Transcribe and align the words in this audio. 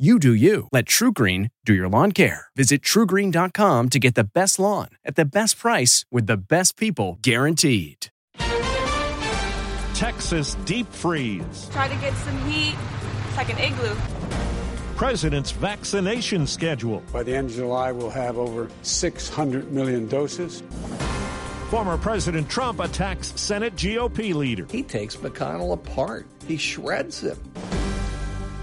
You 0.00 0.18
do 0.18 0.32
you. 0.32 0.66
Let 0.72 0.86
TruGreen 0.86 1.50
do 1.66 1.74
your 1.74 1.86
lawn 1.86 2.12
care. 2.12 2.46
Visit 2.56 2.80
trugreen.com 2.80 3.88
to 3.90 3.98
get 3.98 4.14
the 4.14 4.24
best 4.24 4.58
lawn 4.58 4.88
at 5.04 5.14
the 5.14 5.26
best 5.26 5.58
price 5.58 6.06
with 6.10 6.26
the 6.26 6.38
best 6.38 6.78
people 6.78 7.18
guaranteed. 7.20 8.06
Texas 9.92 10.54
deep 10.64 10.90
freeze. 10.90 11.68
Try 11.70 11.88
to 11.88 11.94
get 11.96 12.14
some 12.14 12.48
heat. 12.48 12.76
It's 13.26 13.36
like 13.36 13.52
an 13.52 13.58
igloo. 13.58 13.94
President's 14.96 15.50
vaccination 15.50 16.46
schedule. 16.46 17.02
By 17.12 17.22
the 17.22 17.36
end 17.36 17.50
of 17.50 17.56
July, 17.56 17.92
we'll 17.92 18.08
have 18.08 18.38
over 18.38 18.70
600 18.80 19.70
million 19.70 20.08
doses. 20.08 20.62
Former 21.68 21.98
President 21.98 22.48
Trump 22.48 22.80
attacks 22.80 23.38
Senate 23.38 23.76
GOP 23.76 24.32
leader. 24.32 24.66
He 24.70 24.82
takes 24.82 25.16
McConnell 25.16 25.74
apart. 25.74 26.26
He 26.48 26.56
shreds 26.56 27.20
him. 27.20 27.36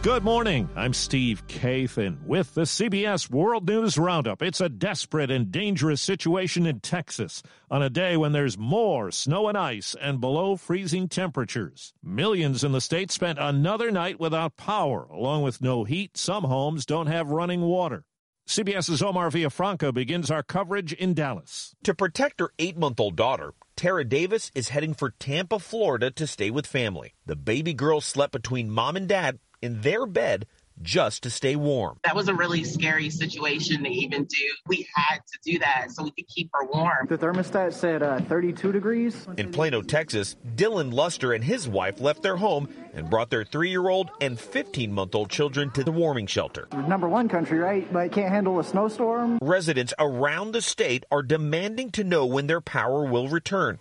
Good 0.03 0.23
morning. 0.23 0.69
I'm 0.75 0.93
Steve 0.93 1.45
Kathan 1.47 2.23
with 2.23 2.53
the 2.53 2.61
CBS 2.61 3.31
World 3.31 3.67
News 3.67 3.97
Roundup. 3.97 4.43
It's 4.43 4.61
a 4.61 4.69
desperate 4.69 5.31
and 5.31 5.51
dangerous 5.51 6.01
situation 6.01 6.67
in 6.67 6.79
Texas 6.81 7.41
on 7.71 7.81
a 7.81 7.89
day 7.89 8.15
when 8.15 8.31
there's 8.31 8.59
more 8.59 9.09
snow 9.09 9.49
and 9.49 9.57
ice 9.57 9.95
and 9.99 10.21
below 10.21 10.55
freezing 10.55 11.09
temperatures. 11.09 11.93
Millions 12.03 12.63
in 12.63 12.73
the 12.73 12.79
state 12.79 13.11
spent 13.11 13.39
another 13.39 13.89
night 13.91 14.19
without 14.19 14.55
power, 14.55 15.07
along 15.11 15.41
with 15.41 15.61
no 15.61 15.83
heat. 15.83 16.15
Some 16.15 16.43
homes 16.43 16.85
don't 16.85 17.07
have 17.07 17.31
running 17.31 17.61
water. 17.61 18.05
CBS's 18.47 19.01
Omar 19.01 19.29
Villafranca 19.29 19.93
begins 19.93 20.31
our 20.31 20.43
coverage 20.43 20.93
in 20.93 21.15
Dallas. 21.15 21.75
To 21.83 21.93
protect 21.93 22.39
her 22.39 22.51
eight 22.59 22.77
month 22.77 22.99
old 22.99 23.17
daughter, 23.17 23.53
Tara 23.75 24.05
Davis 24.05 24.51
is 24.55 24.69
heading 24.69 24.93
for 24.93 25.09
Tampa, 25.19 25.59
Florida 25.59 26.11
to 26.11 26.25
stay 26.25 26.49
with 26.49 26.65
family. 26.65 27.13
The 27.25 27.35
baby 27.35 27.73
girl 27.73 27.99
slept 27.99 28.31
between 28.31 28.69
mom 28.69 28.95
and 28.95 29.07
dad 29.07 29.39
in 29.61 29.81
their 29.81 30.05
bed 30.05 30.45
just 30.81 31.23
to 31.23 31.29
stay 31.29 31.55
warm. 31.55 31.99
That 32.03 32.15
was 32.15 32.27
a 32.27 32.33
really 32.33 32.63
scary 32.63 33.09
situation 33.09 33.83
to 33.83 33.89
even 33.89 34.25
do. 34.25 34.47
We 34.67 34.87
had 34.95 35.17
to 35.17 35.51
do 35.51 35.59
that 35.59 35.91
so 35.91 36.03
we 36.03 36.11
could 36.11 36.27
keep 36.27 36.49
her 36.53 36.65
warm. 36.65 37.07
The 37.07 37.17
thermostat 37.17 37.73
said 37.73 38.03
uh, 38.03 38.19
32 38.21 38.71
degrees. 38.71 39.27
In 39.37 39.51
Plano, 39.51 39.81
Texas, 39.81 40.35
Dylan 40.55 40.93
Luster 40.93 41.33
and 41.33 41.43
his 41.43 41.67
wife 41.67 41.99
left 41.99 42.21
their 42.21 42.37
home 42.37 42.69
and 42.93 43.09
brought 43.09 43.29
their 43.29 43.43
three 43.43 43.69
year 43.69 43.89
old 43.89 44.11
and 44.21 44.39
15 44.39 44.91
month 44.91 45.15
old 45.15 45.29
children 45.29 45.71
to 45.71 45.83
the 45.83 45.91
warming 45.91 46.27
shelter. 46.27 46.67
Number 46.87 47.09
one 47.09 47.27
country, 47.29 47.57
right? 47.59 47.91
But 47.91 48.11
can't 48.11 48.29
handle 48.29 48.59
a 48.59 48.63
snowstorm. 48.63 49.39
Residents 49.41 49.93
around 49.99 50.51
the 50.51 50.61
state 50.61 51.05
are 51.11 51.23
demanding 51.23 51.91
to 51.91 52.03
know 52.03 52.25
when 52.25 52.47
their 52.47 52.61
power 52.61 53.05
will 53.05 53.27
return. 53.27 53.79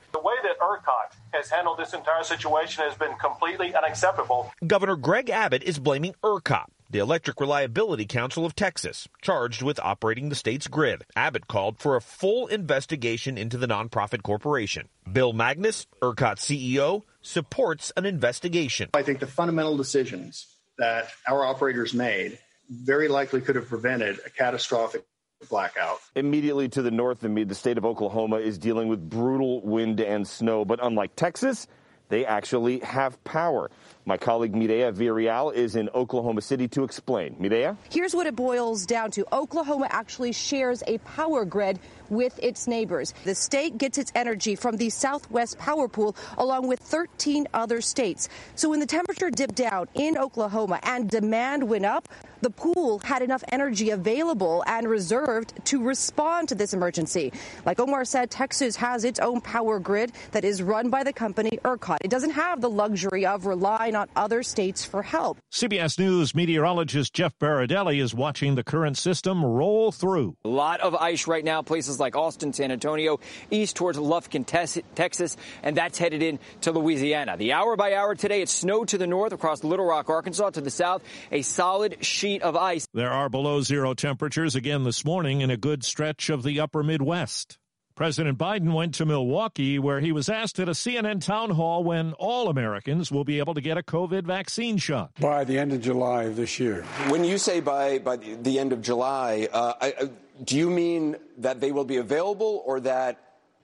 The 0.67 0.73
way 0.73 0.79
that 0.79 0.87
ERCOT 0.87 1.17
has 1.33 1.51
handled 1.51 1.79
this 1.79 1.95
entire 1.95 2.25
situation 2.25 2.85
has 2.85 2.97
been 2.97 3.15
completely 3.17 3.75
unacceptable. 3.75 4.51
Governor 4.67 4.97
Greg 4.97 5.31
Abbott 5.31 5.63
is 5.63 5.79
blaming 5.79 6.15
ERCOT 6.23 6.67
the 6.89 7.01
Electric 7.01 7.41
Reliability 7.41 8.07
Council 8.07 8.47
of 8.47 8.55
Texas, 8.55 9.09
charged 9.21 9.61
with 9.61 9.81
operating 9.81 10.29
the 10.29 10.37
state's 10.37 10.69
grid. 10.69 11.05
Abbott 11.17 11.49
called 11.49 11.81
for 11.81 11.97
a 11.97 12.01
full 12.01 12.47
investigation 12.47 13.37
into 13.37 13.59
the 13.59 13.67
nonprofit 13.67 14.23
corporation. 14.23 14.89
Bill 15.13 15.33
Magness, 15.33 15.87
ERCOT 16.01 16.37
CEO, 16.37 17.03
supports 17.23 17.93
an 17.97 18.07
investigation. 18.07 18.91
I 18.95 19.03
think 19.03 19.19
the 19.19 19.27
fundamental 19.27 19.77
decisions 19.77 20.47
that 20.79 21.09
our 21.27 21.45
operators 21.45 21.93
made 21.93 22.39
very 22.71 23.09
likely 23.09 23.41
could 23.41 23.57
have 23.57 23.67
prevented 23.67 24.21
a 24.25 24.31
catastrophic 24.31 25.05
blackout. 25.49 25.99
Immediately 26.15 26.69
to 26.71 26.83
the 26.83 26.91
north 26.91 27.25
of 27.25 27.31
me, 27.31 27.45
the 27.45 27.55
state 27.55 27.79
of 27.79 27.85
Oklahoma 27.85 28.37
is 28.37 28.59
dealing 28.59 28.89
with 28.89 29.09
brutal 29.09 29.61
wind 29.63 30.01
and 30.01 30.27
snow, 30.27 30.65
but 30.65 30.81
unlike 30.83 31.15
Texas, 31.17 31.67
they 32.09 32.25
actually 32.25 32.79
have 32.81 33.23
power. 33.25 33.71
My 34.05 34.17
colleague 34.17 34.53
Mireya 34.53 34.93
Villarreal 34.93 35.53
is 35.53 35.75
in 35.75 35.89
Oklahoma 35.89 36.41
City 36.41 36.69
to 36.69 36.85
explain. 36.85 37.35
Mireya? 37.37 37.77
Here's 37.91 38.15
what 38.15 38.29
it 38.29 38.37
boils 38.37 38.87
down 38.87 39.11
to. 39.13 39.27
Oklahoma 39.33 39.89
actually 39.91 40.33
shares 40.33 40.85
a 40.87 40.99
power 40.99 41.45
grid 41.45 41.81
with 42.09 42.39
its 42.41 42.69
neighbors. 42.69 43.13
The 43.25 43.35
state 43.35 43.79
gets 43.79 43.99
its 43.99 44.13
energy 44.15 44.55
from 44.55 44.77
the 44.77 44.91
Southwest 44.91 45.59
Power 45.59 45.89
Pool 45.89 46.15
along 46.39 46.69
with 46.69 46.79
13 46.79 47.49
other 47.53 47.81
states. 47.81 48.29
So 48.55 48.71
when 48.71 48.79
the 48.79 48.87
temperature 48.87 49.31
dipped 49.31 49.57
down 49.57 49.89
in 49.95 50.17
Oklahoma 50.17 50.79
and 50.85 51.11
demand 51.11 51.69
went 51.69 51.87
up, 51.87 52.09
the 52.47 52.51
pool 52.51 53.01
had 53.01 53.23
enough 53.23 53.43
energy 53.51 53.91
available 53.91 54.63
and 54.69 54.89
reserved 54.89 55.53
to 55.65 55.83
respond 55.83 56.49
to 56.49 56.55
this 56.55 56.73
emergency. 56.73 57.33
Like 57.65 57.81
Omar 57.81 58.05
said, 58.05 58.31
Texas 58.31 58.77
has 58.77 59.03
its 59.03 59.19
own 59.19 59.41
power 59.41 59.81
grid 59.81 60.13
that 60.31 60.45
is 60.45 60.63
run 60.63 60.89
by 60.89 61.03
the 61.03 61.13
company 61.13 61.59
ERCOT. 61.65 61.97
It 62.03 62.09
doesn't 62.09 62.31
have 62.31 62.61
the 62.61 62.71
luxury 62.71 63.27
of 63.27 63.47
relying 63.47 63.97
on 63.97 64.07
other 64.15 64.45
states 64.45 64.85
for 64.85 65.03
help. 65.03 65.39
CBS 65.53 65.99
News 65.99 66.37
meteorologist 66.37 67.13
Jeff 67.13 67.37
Berardelli 67.41 68.01
is 68.01 68.15
watching 68.15 68.55
the 68.55 68.63
current 68.63 68.97
system 68.97 69.45
roll 69.45 69.91
through. 69.91 70.37
A 70.45 70.49
lot 70.49 70.81
of 70.83 70.95
ice 70.95 71.27
right 71.27 71.45
now, 71.45 71.63
places 71.63 71.99
like 71.99 72.15
Austin, 72.15 72.53
San 72.53 72.71
Antonio, 72.71 73.19
east 73.51 73.75
towards 73.75 73.99
Lufkin, 73.99 74.47
Texas, 74.47 75.37
and 75.65 75.77
that's 75.77 75.99
headed 75.99 76.23
in 76.23 76.39
to 76.61 76.71
Louisiana. 76.71 77.37
The 77.37 77.55
hour 77.55 77.75
by 77.75 77.95
hour 77.95 78.15
today, 78.15 78.41
it's 78.43 78.53
snow 78.53 78.85
to 78.85 78.97
the 78.97 79.09
north 79.09 79.33
across 79.33 79.65
Little 79.65 79.87
Rock, 79.87 80.09
Arkansas. 80.09 80.51
To 80.51 80.61
the 80.61 80.71
south, 80.71 81.03
a 81.33 81.43
solid 81.43 82.05
sheet 82.05 82.36
of 82.43 82.57
ice. 82.57 82.87
There 82.93 83.11
are 83.11 83.29
below 83.29 83.61
zero 83.63 83.95
temperatures 83.95 84.55
again 84.55 84.85
this 84.85 85.05
morning 85.05 85.41
in 85.41 85.51
a 85.51 85.57
good 85.57 85.85
stretch 85.85 86.31
of 86.31 86.43
the 86.43 86.61
upper 86.61 86.83
Midwest. 86.83 87.59
President 87.97 88.37
Biden 88.37 88.75
went 88.75 88.95
to 88.97 89.07
Milwaukee, 89.07 89.79
where 89.79 90.01
he 90.01 90.13
was 90.13 90.29
asked 90.29 90.61
at 90.61 90.69
a 90.69 90.73
CNN 90.73 91.25
town 91.25 91.49
hall 91.49 91.83
when 91.83 92.13
all 92.19 92.51
Americans 92.51 93.11
will 93.11 93.25
be 93.25 93.39
able 93.39 93.55
to 93.55 93.63
get 93.63 93.79
a 93.79 93.83
COVID 93.83 94.25
vaccine 94.25 94.77
shot. 94.77 95.13
By 95.19 95.45
the 95.45 95.59
end 95.59 95.73
of 95.73 95.81
July 95.81 96.25
of 96.25 96.37
this 96.37 96.61
year. 96.61 96.83
When 97.09 97.25
you 97.25 97.39
say 97.39 97.61
by, 97.61 97.99
by 97.99 98.17
the 98.19 98.59
end 98.59 98.75
of 98.75 98.83
July, 98.83 99.49
uh, 99.51 99.73
I, 99.81 100.11
do 100.45 100.59
you 100.59 100.69
mean 100.69 101.17
that 101.39 101.61
they 101.61 101.73
will 101.73 101.87
be 101.87 101.97
available 101.97 102.63
or 102.67 102.81
that 102.81 103.19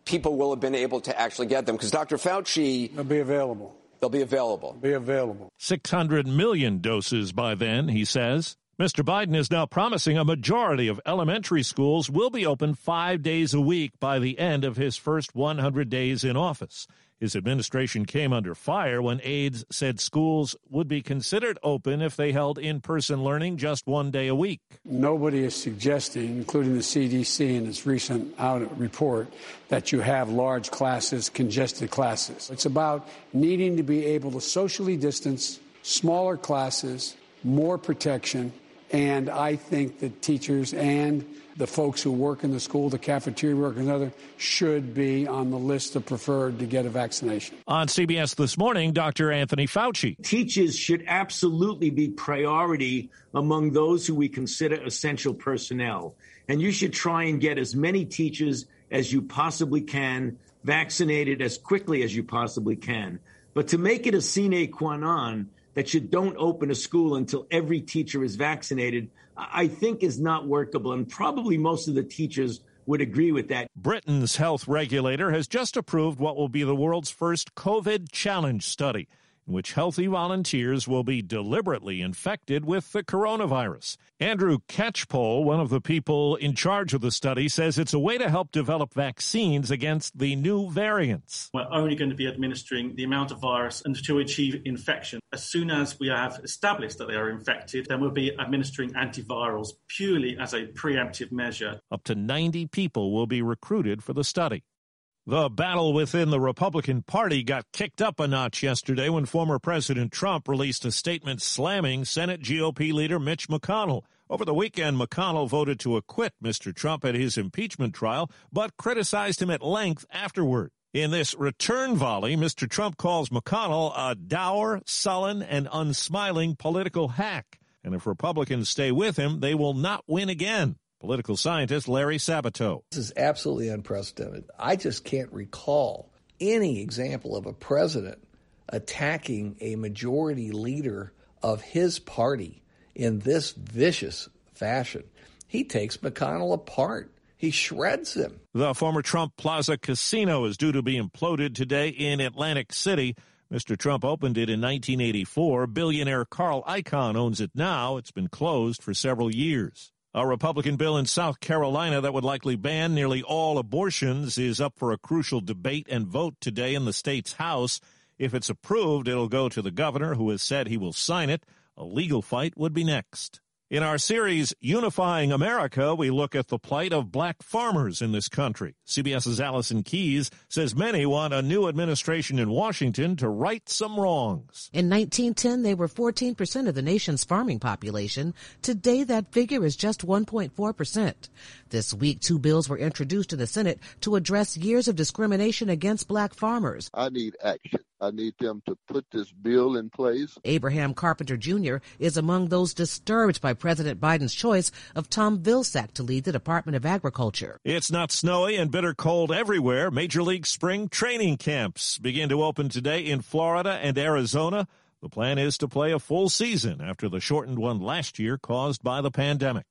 people 0.07 0.39
will 0.39 0.49
have 0.49 0.61
been 0.61 0.75
able 0.75 1.03
to 1.03 1.21
actually 1.21 1.49
get 1.49 1.67
them? 1.67 1.77
Because 1.77 1.91
Dr. 1.91 2.17
Fauci. 2.17 2.95
They'll 2.95 3.05
be 3.05 3.19
available. 3.19 3.77
They'll 4.01 4.09
be 4.09 4.23
available. 4.23 4.73
They'll 4.81 4.93
be 4.93 4.95
available. 4.95 5.53
600 5.59 6.27
million 6.27 6.79
doses 6.79 7.33
by 7.33 7.55
then, 7.55 7.89
he 7.89 8.07
says. 8.07 8.57
Mr. 8.83 9.05
Biden 9.05 9.37
is 9.37 9.49
now 9.49 9.65
promising 9.65 10.19
a 10.19 10.25
majority 10.25 10.89
of 10.89 11.01
elementary 11.07 11.63
schools 11.63 12.11
will 12.11 12.31
be 12.31 12.45
open 12.45 12.75
five 12.75 13.23
days 13.23 13.55
a 13.55 13.61
week 13.61 13.93
by 14.01 14.19
the 14.19 14.37
end 14.41 14.65
of 14.65 14.77
his 14.77 14.97
first 14.97 15.37
100 15.37 15.89
days 15.89 16.25
in 16.25 16.37
office. 16.37 16.89
His 17.21 17.37
administration 17.37 18.07
came 18.07 18.33
under 18.33 18.57
fire 18.57 19.01
when 19.01 19.21
aides 19.23 19.65
said 19.71 20.01
schools 20.01 20.57
would 20.69 20.89
be 20.89 21.01
considered 21.01 21.61
open 21.63 22.03
if 22.03 22.17
they 22.17 22.33
held 22.33 22.59
in 22.59 22.81
person 22.81 23.23
learning 23.23 23.57
just 23.57 23.87
one 23.87 24.11
day 24.11 24.27
a 24.27 24.35
week. 24.35 24.61
Nobody 24.85 25.45
is 25.45 25.55
suggesting, 25.55 26.39
including 26.39 26.75
the 26.75 26.81
CDC 26.81 27.55
in 27.55 27.69
its 27.69 27.87
recent 27.87 28.35
audit 28.37 28.73
report, 28.73 29.33
that 29.69 29.93
you 29.93 30.01
have 30.01 30.29
large 30.29 30.73
classes, 30.73 31.31
congested 31.31 31.93
classes. 31.93 32.51
It's 32.51 32.67
about 32.67 33.09
needing 33.33 33.77
to 33.77 33.85
be 33.85 34.05
able 34.07 34.33
to 34.33 34.41
socially 34.41 34.97
distance, 34.97 35.61
smaller 35.85 36.37
classes, 36.37 37.15
more 37.45 37.79
protection, 37.79 38.53
and 38.93 39.31
I 39.31 39.57
think 39.57 40.01
that 40.01 40.23
teachers 40.23 40.75
and 40.75 41.27
the 41.57 41.67
folks 41.67 42.03
who 42.03 42.13
work 42.13 42.45
in 42.45 42.53
the 42.53 42.61
school, 42.61 42.89
the 42.89 42.99
cafeteria 42.99 43.57
workers, 43.57 43.81
and 43.81 43.91
other, 43.91 44.13
should 44.37 44.95
be 44.95 45.27
on 45.27 45.51
the 45.51 45.59
list 45.59 45.97
of 45.97 46.07
preferred 46.07 46.59
to 46.59 46.67
get 46.67 46.87
a 46.87 46.91
vaccination. 46.91 47.57
On 47.67 47.87
CBS 47.87 48.37
this 48.37 48.57
morning, 48.57 48.93
Dr. 48.93 49.31
Anthony 49.31 49.67
Fauci. 49.67 50.17
Teachers 50.23 50.77
should 50.77 51.05
absolutely 51.07 51.91
be 51.91 52.09
priority 52.09 53.11
among 53.35 53.73
those 53.73 54.07
who 54.07 54.15
we 54.15 54.29
consider 54.29 54.77
essential 54.77 55.35
personnel. 55.35 56.15
And 56.49 56.61
you 56.61 56.73
should 56.73 56.93
try 56.93 57.25
and 57.25 57.41
get 57.41 57.59
as 57.59 57.75
many 57.75 58.05
teachers 58.05 58.67
as 58.91 59.13
you 59.13 59.23
possibly 59.23 59.81
can 59.81 60.39
vaccinated 60.65 61.43
as 61.43 61.59
quickly 61.59 62.03
as 62.03 62.15
you 62.15 62.23
possibly 62.23 62.77
can. 62.77 63.19
But 63.55 63.69
to 63.69 63.79
make 63.79 64.07
it 64.07 64.15
a 64.15 64.23
sine 64.23 64.71
qua 64.71 64.97
non, 64.97 65.51
that 65.75 65.95
you 65.95 66.01
don't 66.01 66.37
open 66.37 66.71
a 66.71 66.75
school 66.75 67.17
until 67.17 67.47
every 67.51 67.81
teacher 67.81 68.23
is 68.25 68.37
vaccinated, 68.37 69.11
I 69.37 69.69
think 69.69 70.03
is 70.03 70.21
not 70.21 70.47
workable. 70.47 70.93
And 70.93 71.09
probably 71.09 71.57
most 71.57 71.89
of 71.89 71.95
the 71.95 72.03
teachers 72.03 72.61
would 72.87 73.01
agree 73.01 73.33
with 73.33 73.49
that. 73.49 73.69
Britain's 73.77 74.37
health 74.37 74.67
regulator 74.67 75.31
has 75.31 75.47
just 75.47 75.77
approved 75.77 76.19
what 76.19 76.37
will 76.37 76.49
be 76.49 76.63
the 76.65 76.75
world's 76.75 77.11
first 77.11 77.55
COVID 77.55 78.11
challenge 78.13 78.65
study 78.65 79.09
in 79.47 79.53
which 79.53 79.73
healthy 79.73 80.07
volunteers 80.07 80.87
will 80.87 81.05
be 81.05 81.23
deliberately 81.23 82.01
infected 82.01 82.65
with 82.65 82.93
the 82.93 83.03
coronavirus. 83.03 83.97
Andrew 84.21 84.59
Catchpole, 84.69 85.45
one 85.45 85.61
of 85.61 85.69
the 85.69 85.81
people 85.81 86.37
in 86.37 86.55
charge 86.55 86.95
of 86.95 87.01
the 87.01 87.11
study, 87.11 87.49
says 87.49 87.79
it's 87.79 87.93
a 87.93 87.99
way 87.99 88.19
to 88.19 88.31
help 88.31 88.53
develop 88.53 88.95
vaccines 88.95 89.71
against 89.71 90.19
the 90.19 90.37
new 90.37 90.71
variants. 90.71 91.51
We're 91.53 91.67
only 91.71 91.95
going 91.95 92.11
to 92.11 92.17
be 92.17 92.29
administering 92.29 92.95
the 92.95 93.05
amount 93.05 93.33
of 93.33 93.41
virus 93.41 93.83
and 93.85 93.97
to 94.05 94.19
achieve 94.19 94.63
infection. 94.65 95.21
As 95.33 95.45
soon 95.45 95.71
as 95.71 95.99
we 95.99 96.09
have 96.09 96.41
established 96.45 96.99
that 96.99 97.09
they 97.09 97.15
are 97.15 97.31
infected, 97.31 97.87
then 97.87 98.01
we'll 98.01 98.11
be 98.11 98.33
administering 98.39 98.93
antivirals 98.93 99.71
purely 99.89 100.37
as 100.39 100.53
a 100.53 100.67
preemptive 100.67 101.33
measure. 101.33 101.81
Up 101.91 102.05
to 102.05 102.15
90 102.15 102.67
people 102.67 103.13
will 103.13 103.27
be 103.27 103.43
recruited 103.43 104.03
for 104.03 104.13
the 104.13 104.25
study. 104.25 104.65
The 105.25 105.49
battle 105.49 105.93
within 105.93 106.31
the 106.31 106.41
Republican 106.41 107.03
Party 107.03 107.45
got 107.45 107.71
kicked 107.73 108.03
up 108.03 108.19
a 108.19 108.27
notch 108.27 108.61
yesterday 108.61 109.09
when 109.09 109.25
former 109.25 109.61
President 109.61 110.11
Trump 110.11 110.49
released 110.49 110.85
a 110.85 110.91
statement 110.91 111.41
slamming 111.41 112.05
Senate 112.05 112.43
GOP 112.43 112.93
leader 112.93 113.21
Mitch 113.21 113.47
McConnell. 113.47 114.03
Over 114.29 114.45
the 114.45 114.53
weekend, 114.53 114.97
McConnell 114.97 115.49
voted 115.49 115.79
to 115.79 115.97
acquit 115.97 116.35
Mr. 116.43 116.75
Trump 116.75 117.05
at 117.05 117.15
his 117.15 117.39
impeachment 117.39 117.95
trial, 117.95 118.33
but 118.53 118.77
criticized 118.77 119.41
him 119.41 119.51
at 119.51 119.63
length 119.63 120.05
afterward. 120.11 120.73
In 120.93 121.13
this 121.13 121.37
return 121.37 121.95
volley, 121.95 122.35
Mr. 122.37 122.69
Trump 122.69 122.97
calls 122.97 123.29
McConnell 123.29 123.93
a 123.97 124.17
dour, 124.17 124.83
sullen, 124.87 125.41
and 125.41 125.69
unsmiling 125.73 126.57
political 126.59 127.07
hack. 127.07 127.61
And 127.85 127.95
if 127.95 128.09
Republicans 128.09 128.69
stay 128.69 128.91
with 128.91 129.19
him, 129.19 129.39
they 129.39 129.55
will 129.55 129.75
not 129.75 130.03
win 130.09 130.29
again. 130.29 130.79
Political 131.03 131.37
scientist 131.37 131.89
Larry 131.89 132.19
Sabato. 132.19 132.83
This 132.93 133.01
is 133.01 133.13
absolutely 133.17 133.71
unprecedented. 133.71 134.45
I 134.57 134.77
just 134.77 135.05
can't 135.05 135.33
recall 135.33 136.13
any 136.41 136.81
example 136.81 137.35
of 137.35 137.45
a 137.45 137.53
president 137.53 138.19
attacking 138.69 139.57
a 139.61 139.75
majority 139.75 140.53
leader 140.53 141.13
of 141.43 141.61
his 141.61 141.99
party 141.99 142.63
in 142.95 143.19
this 143.19 143.51
vicious 143.51 144.29
fashion. 144.55 145.03
He 145.49 145.65
takes 145.65 145.97
McConnell 145.97 146.55
apart. 146.55 147.13
He 147.37 147.51
shreds 147.51 148.15
him. 148.15 148.39
The 148.55 148.73
former 148.73 149.03
Trump 149.03 149.33
Plaza 149.37 149.79
Casino 149.79 150.45
is 150.45 150.57
due 150.57 150.71
to 150.71 150.83
be 150.83 151.01
imploded 151.01 151.57
today 151.57 151.89
in 151.89 152.21
Atlantic 152.21 152.73
City. 152.73 153.17
Mr. 153.53 153.77
Trump 153.77 154.05
opened 154.05 154.39
it 154.39 154.49
in 154.49 154.61
1984. 154.61 155.67
Billionaire 155.67 156.25
Carl 156.25 156.63
Icahn 156.63 157.17
owns 157.17 157.41
it 157.41 157.51
now. 157.57 157.97
It's 157.97 158.13
been 158.13 158.29
closed 158.29 158.85
for 158.85 158.95
several 158.95 159.35
years. 159.35 159.92
A 160.15 160.27
Republican 160.27 160.77
bill 160.77 160.99
in 160.99 161.07
South 161.07 161.41
Carolina 161.41 162.03
that 162.03 162.13
would 162.13 162.23
likely 162.23 162.55
ban 162.55 162.95
nearly 162.95 163.23
all 163.23 163.57
abortions 163.57 164.37
is 164.37 164.61
up 164.61 164.75
for 164.77 164.93
a 164.93 164.99
crucial 164.99 165.41
debate 165.41 165.87
and 165.89 166.07
vote 166.07 166.35
today 166.39 166.75
in 166.75 166.85
the 166.85 166.93
state's 166.93 167.33
House. 167.35 167.81
If 168.19 168.35
it's 168.35 168.51
approved, 168.51 169.09
it'll 169.09 169.31
go 169.31 169.49
to 169.49 169.63
the 169.63 169.71
governor, 169.71 170.17
who 170.17 170.29
has 170.29 170.43
said 170.43 170.67
he 170.67 170.77
will 170.77 170.93
sign 170.93 171.31
it. 171.31 171.47
A 171.79 171.85
legal 171.85 172.21
fight 172.21 172.59
would 172.59 172.75
be 172.75 172.85
next. 172.85 173.41
In 173.73 173.83
our 173.83 173.97
series, 173.97 174.53
Unifying 174.61 175.33
America, 175.33 175.95
we 175.95 176.11
look 176.11 176.35
at 176.35 176.49
the 176.49 176.59
plight 176.59 176.93
of 176.93 177.11
black 177.11 177.43
farmers 177.43 178.03
in 178.03 178.13
this 178.13 178.29
country. 178.29 178.75
CBS's 178.87 179.41
Allison 179.41 179.83
Keyes 179.83 180.31
says 180.51 180.77
many 180.77 181.07
want 181.07 181.33
a 181.33 181.41
new 181.41 181.67
administration 181.67 182.39
in 182.39 182.51
Washington 182.51 183.17
to 183.17 183.31
right 183.31 183.67
some 183.67 183.99
wrongs. 183.99 184.69
In 184.75 184.91
1910, 184.91 185.63
they 185.63 185.75
were 185.75 185.89
14% 185.89 186.69
of 186.69 186.75
the 186.75 186.83
nation's 186.83 187.25
farming 187.25 187.61
population. 187.61 188.35
Today, 188.61 189.05
that 189.05 189.33
figure 189.33 189.65
is 189.65 189.75
just 189.75 190.07
1.4%. 190.07 191.15
This 191.71 191.95
week, 191.95 192.21
two 192.21 192.39
bills 192.39 192.69
were 192.69 192.77
introduced 192.77 193.33
in 193.33 193.39
the 193.39 193.47
Senate 193.47 193.81
to 194.03 194.17
address 194.17 194.55
years 194.55 194.87
of 194.87 194.97
discrimination 194.97 195.71
against 195.71 196.09
black 196.09 196.35
farmers. 196.35 196.91
I 196.93 197.09
need 197.09 197.39
action. 197.43 197.81
I 198.03 198.11
need 198.11 198.35
them 198.41 198.63
to 198.67 198.77
put 198.89 199.07
this 199.13 199.31
bill 199.31 199.77
in 199.77 199.89
place. 199.89 200.37
Abraham 200.45 200.93
Carpenter 200.93 201.37
Jr. 201.37 201.77
is 202.01 202.17
among 202.17 202.49
those 202.49 202.75
disturbed 202.75 203.41
by 203.41 203.55
President 203.55 204.01
Biden's 204.01 204.35
choice 204.35 204.73
of 204.97 205.09
Tom 205.09 205.39
Vilsack 205.39 205.93
to 205.93 206.03
lead 206.03 206.25
the 206.25 206.33
Department 206.33 206.75
of 206.75 206.85
Agriculture. 206.85 207.59
It's 207.65 207.93
not 207.93 208.11
snowy 208.11 208.57
and 208.57 208.73
bitter 208.73 208.93
cold 208.93 209.31
everywhere. 209.31 209.93
Major 209.93 210.25
League 210.25 210.47
spring 210.47 210.89
training 210.89 211.37
camps 211.37 211.99
begin 211.99 212.29
to 212.31 212.43
open 212.43 212.69
today 212.69 213.07
in 213.07 213.21
Florida 213.21 213.79
and 213.81 213.97
Arizona. 213.97 214.67
The 215.01 215.09
plan 215.09 215.39
is 215.39 215.57
to 215.59 215.69
play 215.69 215.93
a 215.93 216.01
full 216.01 216.29
season 216.29 216.81
after 216.81 217.09
the 217.09 217.21
shortened 217.21 217.61
one 217.61 217.81
last 217.81 218.19
year 218.19 218.37
caused 218.37 218.83
by 218.83 219.01
the 219.01 219.13
pandemic. 219.13 219.67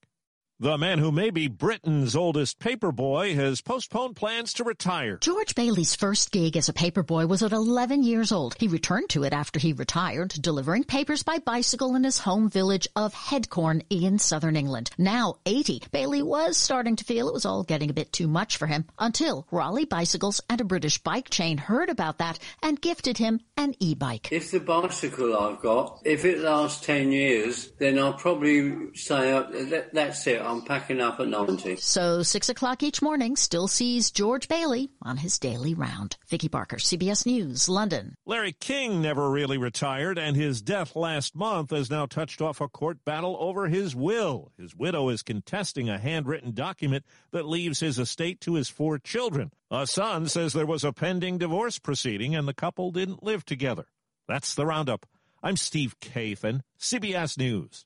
The 0.61 0.77
man 0.77 0.99
who 0.99 1.11
may 1.11 1.31
be 1.31 1.47
Britain's 1.47 2.15
oldest 2.15 2.59
paperboy 2.59 3.33
has 3.33 3.61
postponed 3.61 4.15
plans 4.15 4.53
to 4.53 4.63
retire. 4.63 5.17
George 5.17 5.55
Bailey's 5.55 5.95
first 5.95 6.29
gig 6.31 6.55
as 6.55 6.69
a 6.69 6.73
paperboy 6.73 7.27
was 7.27 7.41
at 7.41 7.51
11 7.51 8.03
years 8.03 8.31
old. 8.31 8.55
He 8.59 8.67
returned 8.67 9.09
to 9.09 9.23
it 9.23 9.33
after 9.33 9.59
he 9.59 9.73
retired, 9.73 10.29
delivering 10.39 10.83
papers 10.83 11.23
by 11.23 11.39
bicycle 11.39 11.95
in 11.95 12.03
his 12.03 12.19
home 12.19 12.47
village 12.47 12.87
of 12.95 13.11
Headcorn 13.11 13.81
in 13.89 14.19
southern 14.19 14.55
England. 14.55 14.91
Now 14.99 15.37
80, 15.47 15.81
Bailey 15.91 16.21
was 16.21 16.57
starting 16.57 16.95
to 16.97 17.05
feel 17.05 17.27
it 17.27 17.33
was 17.33 17.45
all 17.45 17.63
getting 17.63 17.89
a 17.89 17.93
bit 17.93 18.13
too 18.13 18.27
much 18.27 18.57
for 18.57 18.67
him 18.67 18.85
until 18.99 19.47
Raleigh 19.49 19.85
Bicycles 19.85 20.41
and 20.47 20.61
a 20.61 20.63
British 20.63 20.99
bike 20.99 21.31
chain 21.31 21.57
heard 21.57 21.89
about 21.89 22.19
that 22.19 22.37
and 22.61 22.79
gifted 22.79 23.17
him 23.17 23.39
an 23.57 23.73
e-bike. 23.79 24.31
If 24.31 24.51
the 24.51 24.59
bicycle 24.59 25.35
I've 25.35 25.59
got, 25.59 26.01
if 26.05 26.23
it 26.23 26.37
lasts 26.37 26.85
10 26.85 27.11
years, 27.11 27.71
then 27.79 27.97
I'll 27.97 28.13
probably 28.13 28.93
say, 28.93 29.31
uh, 29.31 29.81
that's 29.91 30.27
it. 30.27 30.50
I'm 30.51 30.61
packing 30.63 30.99
up 30.99 31.17
at 31.21 31.29
90. 31.29 31.77
So, 31.77 32.23
6 32.23 32.49
o'clock 32.49 32.83
each 32.83 33.01
morning 33.01 33.37
still 33.37 33.69
sees 33.69 34.11
George 34.11 34.49
Bailey 34.49 34.91
on 35.01 35.15
his 35.15 35.39
daily 35.39 35.73
round. 35.73 36.17
Vicky 36.27 36.49
Barker, 36.49 36.75
CBS 36.75 37.25
News, 37.25 37.69
London. 37.69 38.15
Larry 38.25 38.51
King 38.51 39.01
never 39.01 39.29
really 39.29 39.57
retired, 39.57 40.17
and 40.17 40.35
his 40.35 40.61
death 40.61 40.93
last 40.93 41.37
month 41.37 41.69
has 41.69 41.89
now 41.89 42.05
touched 42.05 42.41
off 42.41 42.59
a 42.59 42.67
court 42.67 42.97
battle 43.05 43.37
over 43.39 43.69
his 43.69 43.95
will. 43.95 44.51
His 44.57 44.75
widow 44.75 45.07
is 45.07 45.23
contesting 45.23 45.87
a 45.87 45.97
handwritten 45.97 46.51
document 46.51 47.05
that 47.31 47.47
leaves 47.47 47.79
his 47.79 47.97
estate 47.97 48.41
to 48.41 48.55
his 48.55 48.67
four 48.67 48.99
children. 48.99 49.53
A 49.71 49.87
son 49.87 50.27
says 50.27 50.51
there 50.51 50.65
was 50.65 50.83
a 50.83 50.91
pending 50.91 51.37
divorce 51.37 51.79
proceeding 51.79 52.35
and 52.35 52.45
the 52.45 52.53
couple 52.53 52.91
didn't 52.91 53.23
live 53.23 53.45
together. 53.45 53.85
That's 54.27 54.53
the 54.53 54.65
roundup. 54.65 55.05
I'm 55.41 55.55
Steve 55.55 55.97
Kathan, 56.01 56.61
CBS 56.77 57.37
News. 57.37 57.85